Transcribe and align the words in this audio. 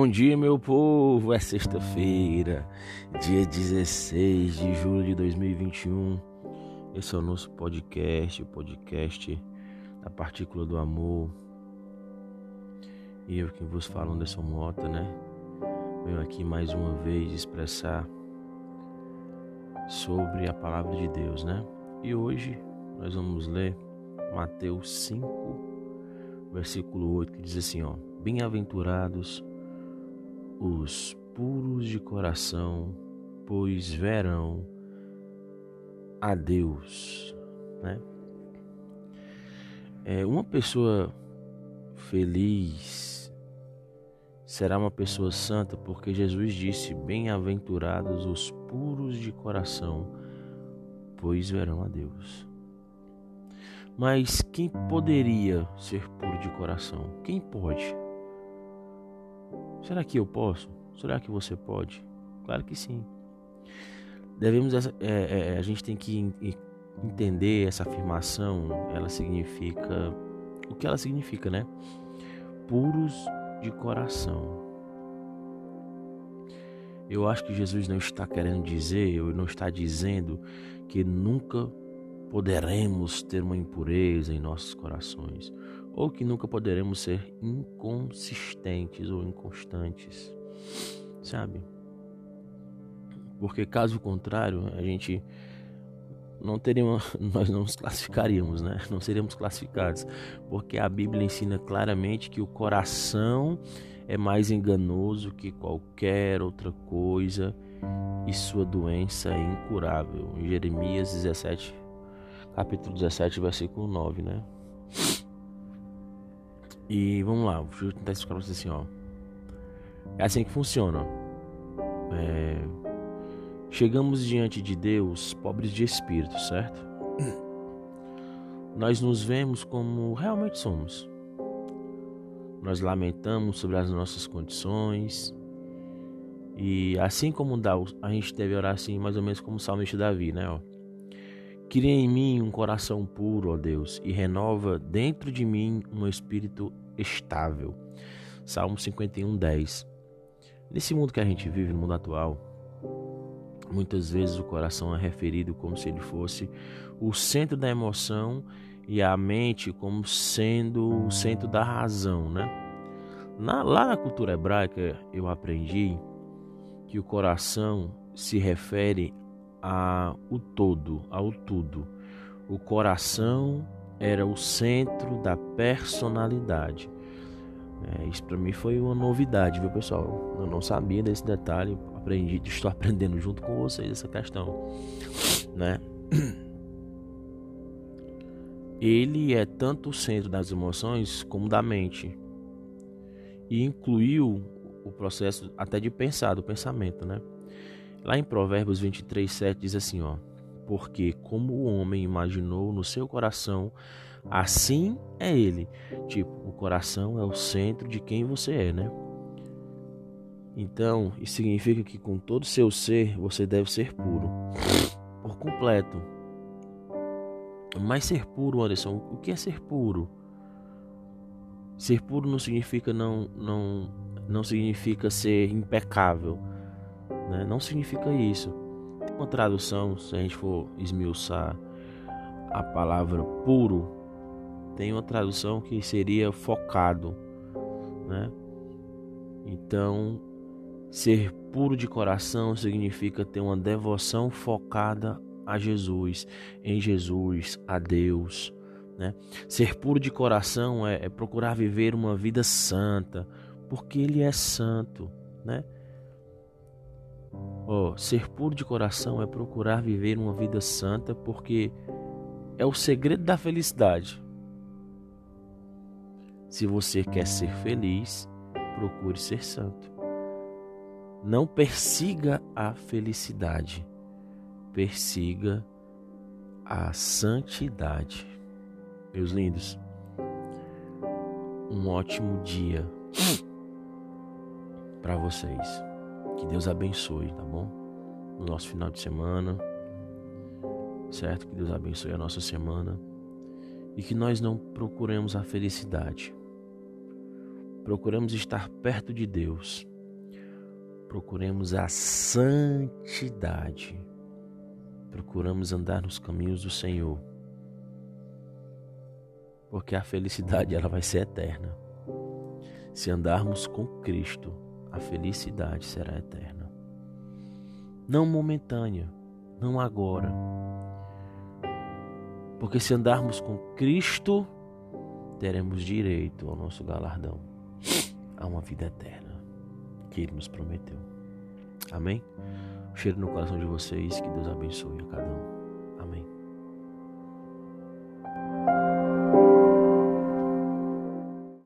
Bom 0.00 0.08
dia, 0.08 0.34
meu 0.34 0.58
povo. 0.58 1.30
É 1.30 1.38
sexta-feira, 1.38 2.66
dia 3.20 3.44
16 3.44 4.56
de 4.56 4.74
julho 4.76 5.04
de 5.04 5.14
2021. 5.14 6.18
Esse 6.94 7.14
é 7.14 7.18
o 7.18 7.20
nosso 7.20 7.50
podcast, 7.50 8.42
o 8.42 8.46
podcast 8.46 9.38
da 10.02 10.08
Partícula 10.08 10.64
do 10.64 10.78
Amor. 10.78 11.28
E 13.28 13.40
eu 13.40 13.50
quem 13.50 13.66
vos 13.66 13.84
falo, 13.84 14.12
Anderson 14.12 14.40
Mota, 14.40 14.88
né? 14.88 15.06
Venho 16.06 16.22
aqui 16.22 16.42
mais 16.42 16.72
uma 16.72 16.94
vez 17.02 17.30
expressar 17.34 18.08
sobre 19.86 20.48
a 20.48 20.54
palavra 20.54 20.96
de 20.96 21.08
Deus, 21.08 21.44
né? 21.44 21.62
E 22.02 22.14
hoje 22.14 22.58
nós 22.98 23.14
vamos 23.14 23.46
ler 23.46 23.76
Mateus 24.34 24.90
5, 25.04 26.48
versículo 26.54 27.16
8, 27.16 27.32
que 27.34 27.42
diz 27.42 27.58
assim, 27.58 27.82
ó: 27.82 27.96
Bem-aventurados 28.22 29.44
os 30.60 31.14
puros 31.34 31.88
de 31.88 31.98
coração, 31.98 32.94
pois 33.46 33.92
verão 33.92 34.66
a 36.20 36.34
Deus, 36.34 37.34
né? 37.82 37.98
É, 40.04 40.26
uma 40.26 40.44
pessoa 40.44 41.14
feliz 41.94 43.32
será 44.44 44.76
uma 44.76 44.90
pessoa 44.90 45.30
santa, 45.30 45.76
porque 45.76 46.12
Jesus 46.12 46.52
disse: 46.52 46.92
Bem-aventurados 46.92 48.26
os 48.26 48.50
puros 48.68 49.16
de 49.16 49.32
coração, 49.32 50.10
pois 51.16 51.48
verão 51.48 51.82
a 51.82 51.88
Deus. 51.88 52.46
Mas 53.96 54.42
quem 54.42 54.68
poderia 54.88 55.66
ser 55.78 56.08
puro 56.10 56.38
de 56.38 56.48
coração? 56.50 57.20
Quem 57.22 57.40
pode? 57.40 57.94
Será 59.82 60.04
que 60.04 60.18
eu 60.18 60.26
posso? 60.26 60.68
Será 60.96 61.18
que 61.18 61.30
você 61.30 61.56
pode? 61.56 62.04
Claro 62.44 62.64
que 62.64 62.76
sim. 62.76 63.04
Devemos, 64.38 64.74
é, 64.74 64.90
é, 65.00 65.58
a 65.58 65.62
gente 65.62 65.82
tem 65.82 65.96
que 65.96 66.32
entender 67.02 67.66
essa 67.66 67.82
afirmação. 67.82 68.90
Ela 68.94 69.08
significa 69.08 70.14
o 70.68 70.74
que 70.74 70.86
ela 70.86 70.96
significa, 70.96 71.50
né? 71.50 71.66
Puros 72.68 73.14
de 73.60 73.70
coração. 73.70 74.60
Eu 77.08 77.28
acho 77.28 77.44
que 77.44 77.52
Jesus 77.52 77.88
não 77.88 77.98
está 77.98 78.26
querendo 78.26 78.62
dizer, 78.62 79.20
ou 79.20 79.34
não 79.34 79.44
está 79.44 79.68
dizendo 79.68 80.40
que 80.86 81.02
nunca 81.02 81.66
poderemos 82.30 83.22
ter 83.22 83.42
uma 83.42 83.56
impureza 83.56 84.32
em 84.32 84.38
nossos 84.38 84.74
corações 84.74 85.52
ou 85.94 86.10
que 86.10 86.24
nunca 86.24 86.46
poderemos 86.46 87.00
ser 87.00 87.34
inconsistentes 87.42 89.10
ou 89.10 89.22
inconstantes, 89.22 90.32
sabe? 91.22 91.60
Porque 93.38 93.64
caso 93.64 93.98
contrário, 93.98 94.70
a 94.76 94.82
gente 94.82 95.22
não 96.40 96.58
teríamos, 96.58 97.16
nós 97.20 97.48
não 97.48 97.60
nos 97.60 97.76
classificaríamos, 97.76 98.62
né? 98.62 98.78
Não 98.90 99.00
seríamos 99.00 99.34
classificados, 99.34 100.06
porque 100.48 100.78
a 100.78 100.88
Bíblia 100.88 101.24
ensina 101.24 101.58
claramente 101.58 102.30
que 102.30 102.40
o 102.40 102.46
coração 102.46 103.58
é 104.06 104.16
mais 104.16 104.50
enganoso 104.50 105.32
que 105.32 105.52
qualquer 105.52 106.42
outra 106.42 106.72
coisa 106.72 107.54
e 108.26 108.32
sua 108.32 108.64
doença 108.64 109.30
é 109.30 109.40
incurável. 109.40 110.34
Jeremias 110.40 111.12
17, 111.12 111.74
capítulo 112.54 112.94
17, 112.94 113.40
versículo 113.40 113.86
9, 113.86 114.22
né? 114.22 114.42
E 116.90 117.22
vamos 117.22 117.44
lá, 117.44 117.60
vou 117.60 117.92
tentar 117.92 118.10
explicar 118.10 118.34
pra 118.34 118.44
você 118.44 118.50
assim, 118.50 118.68
ó. 118.68 118.82
É 120.18 120.24
assim 120.24 120.42
que 120.42 120.50
funciona. 120.50 121.06
É... 122.12 122.56
Chegamos 123.70 124.26
diante 124.26 124.60
de 124.60 124.74
Deus 124.74 125.32
pobres 125.34 125.70
de 125.70 125.84
espírito, 125.84 126.36
certo? 126.40 126.84
Nós 128.76 129.00
nos 129.00 129.22
vemos 129.22 129.62
como 129.62 130.14
realmente 130.14 130.58
somos. 130.58 131.08
Nós 132.60 132.80
lamentamos 132.80 133.60
sobre 133.60 133.76
as 133.76 133.88
nossas 133.88 134.26
condições. 134.26 135.32
E 136.56 136.98
assim 136.98 137.30
como 137.30 137.54
a 138.02 138.10
gente 138.10 138.34
deve 138.34 138.56
orar 138.56 138.74
assim, 138.74 138.98
mais 138.98 139.16
ou 139.16 139.22
menos 139.22 139.38
como 139.40 139.58
o 139.58 139.60
salmista 139.60 139.96
Davi, 139.96 140.32
né? 140.32 140.50
Ó. 140.50 140.58
Cria 141.70 141.92
em 141.92 142.08
mim 142.08 142.42
um 142.42 142.50
coração 142.50 143.06
puro, 143.06 143.52
ó 143.52 143.56
Deus, 143.56 144.02
e 144.02 144.10
renova 144.10 144.76
dentro 144.76 145.30
de 145.30 145.44
mim 145.44 145.84
um 145.92 146.04
espírito 146.04 146.72
estável. 146.98 147.76
Salmo 148.44 148.76
51, 148.76 149.36
10. 149.36 149.86
Nesse 150.68 150.92
mundo 150.92 151.12
que 151.12 151.20
a 151.20 151.24
gente 151.24 151.48
vive, 151.48 151.72
no 151.72 151.78
mundo 151.78 151.94
atual, 151.94 152.36
muitas 153.70 154.10
vezes 154.10 154.36
o 154.36 154.42
coração 154.42 154.96
é 154.96 154.98
referido 154.98 155.54
como 155.54 155.76
se 155.76 155.88
ele 155.88 156.00
fosse 156.00 156.50
o 157.00 157.12
centro 157.12 157.56
da 157.56 157.68
emoção 157.68 158.42
e 158.88 159.00
a 159.00 159.16
mente 159.16 159.72
como 159.72 160.04
sendo 160.04 161.06
o 161.06 161.10
centro 161.12 161.46
da 161.46 161.62
razão, 161.62 162.28
né? 162.28 162.50
Na, 163.38 163.62
lá 163.62 163.86
na 163.86 163.96
cultura 163.96 164.32
hebraica 164.32 164.98
eu 165.12 165.28
aprendi 165.28 165.96
que 166.88 166.98
o 166.98 167.04
coração 167.04 167.94
se 168.12 168.38
refere 168.38 169.14
a 169.62 170.14
o 170.30 170.38
todo, 170.38 171.02
ao 171.10 171.32
tudo. 171.32 171.86
O 172.48 172.58
coração 172.58 173.66
era 173.98 174.26
o 174.26 174.36
centro 174.36 175.22
da 175.22 175.36
personalidade. 175.36 176.90
É, 177.98 178.04
isso 178.06 178.22
para 178.24 178.36
mim 178.36 178.52
foi 178.52 178.78
uma 178.78 178.94
novidade, 178.94 179.60
viu 179.60 179.70
pessoal? 179.70 180.36
Eu 180.38 180.46
não 180.46 180.60
sabia 180.60 181.02
desse 181.02 181.24
detalhe, 181.24 181.78
aprendi, 181.94 182.40
estou 182.44 182.70
aprendendo 182.70 183.18
junto 183.18 183.42
com 183.42 183.56
vocês 183.56 183.90
essa 183.90 184.08
questão, 184.08 184.68
né? 185.54 185.78
Ele 188.80 189.34
é 189.34 189.44
tanto 189.44 189.90
o 189.90 189.92
centro 189.92 190.30
das 190.30 190.50
emoções 190.50 191.22
como 191.24 191.48
da 191.48 191.60
mente 191.60 192.18
e 193.50 193.62
incluiu 193.62 194.42
o 194.84 194.90
processo 194.90 195.52
até 195.56 195.78
de 195.78 195.90
pensar, 195.90 196.32
do 196.34 196.42
pensamento, 196.42 197.04
né? 197.04 197.20
Lá 198.04 198.16
em 198.18 198.24
Provérbios 198.24 198.80
23, 198.80 199.30
7 199.30 199.58
diz 199.58 199.74
assim, 199.74 200.00
ó. 200.00 200.16
Porque 200.66 201.12
como 201.12 201.52
o 201.52 201.64
homem 201.64 202.02
imaginou 202.02 202.72
no 202.72 202.84
seu 202.84 203.06
coração, 203.06 203.72
assim 204.30 204.96
é 205.18 205.36
ele. 205.36 205.68
Tipo, 206.08 206.30
o 206.46 206.52
coração 206.52 207.18
é 207.18 207.24
o 207.24 207.34
centro 207.34 207.88
de 207.88 208.00
quem 208.00 208.24
você 208.24 208.52
é, 208.52 208.72
né? 208.72 208.90
Então, 210.56 211.12
isso 211.18 211.34
significa 211.34 211.82
que 211.82 211.98
com 211.98 212.18
todo 212.18 212.42
o 212.42 212.46
seu 212.46 212.70
ser, 212.70 213.16
você 213.18 213.46
deve 213.46 213.70
ser 213.70 213.94
puro. 213.94 214.30
Por 215.22 215.36
completo. 215.38 216.00
Mas 217.80 218.04
ser 218.04 218.26
puro, 218.26 218.62
Anderson, 218.62 218.96
o 219.12 219.16
que 219.16 219.30
é 219.30 219.36
ser 219.36 219.60
puro? 219.60 220.08
Ser 221.78 222.02
puro 222.02 222.28
não 222.28 222.38
significa 222.38 222.92
não 222.92 223.28
não 223.36 223.88
não 224.28 224.44
significa 224.44 225.08
ser 225.08 225.50
impecável 225.50 226.38
né? 227.30 227.44
Não 227.44 227.60
significa 227.60 228.12
isso. 228.12 228.52
Tem 229.06 229.16
uma 229.16 229.26
tradução, 229.26 229.96
se 229.96 230.14
a 230.14 230.18
gente 230.18 230.36
for 230.36 230.66
esmiuçar 230.76 231.56
a 232.50 232.62
palavra 232.62 233.22
puro, 233.22 233.96
tem 234.76 234.92
uma 234.92 235.02
tradução 235.02 235.60
que 235.60 235.80
seria 235.80 236.32
focado, 236.32 237.16
né? 238.08 238.30
Então, 239.46 240.20
ser 240.90 241.32
puro 241.52 241.76
de 241.76 241.86
coração 241.86 242.54
significa 242.54 243.24
ter 243.24 243.40
uma 243.40 243.56
devoção 243.56 244.30
focada 244.30 245.20
a 245.46 245.58
Jesus, 245.58 246.26
em 246.62 246.80
Jesus, 246.80 247.58
a 247.66 247.78
Deus. 247.78 248.52
Né? 248.98 249.14
Ser 249.48 249.76
puro 249.76 249.98
de 249.98 250.10
coração 250.10 250.86
é, 250.86 251.06
é 251.06 251.08
procurar 251.08 251.54
viver 251.54 251.94
uma 251.94 252.16
vida 252.16 252.42
santa, 252.42 253.26
porque 253.68 253.98
Ele 253.98 254.20
é 254.20 254.30
santo. 254.30 255.10
Né? 255.44 255.64
Oh, 257.32 257.96
ser 257.96 258.28
puro 258.30 258.54
de 258.54 258.64
coração 258.64 259.22
é 259.22 259.26
procurar 259.26 259.80
viver 259.80 260.18
uma 260.18 260.32
vida 260.32 260.60
santa, 260.60 261.14
porque 261.14 261.70
é 262.58 262.66
o 262.66 262.72
segredo 262.72 263.22
da 263.22 263.36
felicidade. 263.36 264.22
Se 266.48 266.66
você 266.66 267.04
quer 267.04 267.26
ser 267.26 267.50
feliz, 267.62 268.28
procure 268.74 269.18
ser 269.18 269.44
santo. 269.44 269.90
Não 271.22 271.46
persiga 271.46 272.42
a 272.56 272.74
felicidade, 272.74 273.86
persiga 274.72 275.64
a 276.64 276.92
santidade. 276.92 278.26
Meus 279.14 279.30
lindos, 279.30 279.78
um 281.70 281.88
ótimo 281.88 282.42
dia 282.42 282.84
para 285.02 285.16
vocês. 285.16 285.89
Que 286.40 286.46
Deus 286.46 286.66
abençoe, 286.66 287.28
tá 287.32 287.44
bom? 287.44 287.68
No 288.38 288.46
nosso 288.46 288.68
final 288.68 288.90
de 288.90 288.98
semana, 288.98 289.58
certo? 291.10 291.46
Que 291.46 291.54
Deus 291.54 291.70
abençoe 291.70 292.12
a 292.12 292.18
nossa 292.18 292.40
semana. 292.40 292.98
e 293.96 294.02
que 294.02 294.14
nós 294.14 294.40
não 294.40 294.56
procuremos 294.56 295.34
a 295.36 295.42
felicidade. 295.42 296.34
Procuremos 297.84 298.32
estar 298.32 298.68
perto 298.68 299.12
de 299.12 299.26
Deus. 299.26 299.86
Procuremos 301.08 301.74
a 301.74 301.88
santidade. 301.88 302.80
Procuramos 305.10 305.72
andar 305.72 306.00
nos 306.02 306.20
caminhos 306.20 306.62
do 306.62 306.70
Senhor. 306.70 307.18
Porque 309.68 309.96
a 309.96 310.02
felicidade 310.02 310.74
ela 310.74 310.88
vai 310.88 311.02
ser 311.02 311.22
eterna. 311.22 311.76
Se 312.94 313.10
andarmos 313.10 313.66
com 313.66 313.86
Cristo, 314.00 314.54
a 314.92 314.98
felicidade 314.98 315.84
será 315.84 316.18
eterna. 316.18 316.70
Não 318.08 318.26
momentânea, 318.26 319.08
não 319.60 319.78
agora. 319.78 320.32
Porque 322.58 322.80
se 322.80 322.92
andarmos 322.92 323.40
com 323.40 323.56
Cristo, 323.76 324.46
teremos 325.38 325.82
direito 325.82 326.48
ao 326.48 326.56
nosso 326.56 326.84
galardão, 326.84 327.38
a 328.36 328.46
uma 328.46 328.60
vida 328.60 328.86
eterna 328.86 329.40
que 330.10 330.22
Ele 330.22 330.32
nos 330.32 330.48
prometeu. 330.48 330.98
Amém? 331.92 332.22
cheiro 333.00 333.18
no 333.18 333.28
coração 333.28 333.58
de 333.58 333.64
vocês, 333.64 334.20
que 334.20 334.28
Deus 334.28 334.46
abençoe 334.46 335.00
a 335.00 335.16
cada 335.16 335.32
um. 335.32 335.59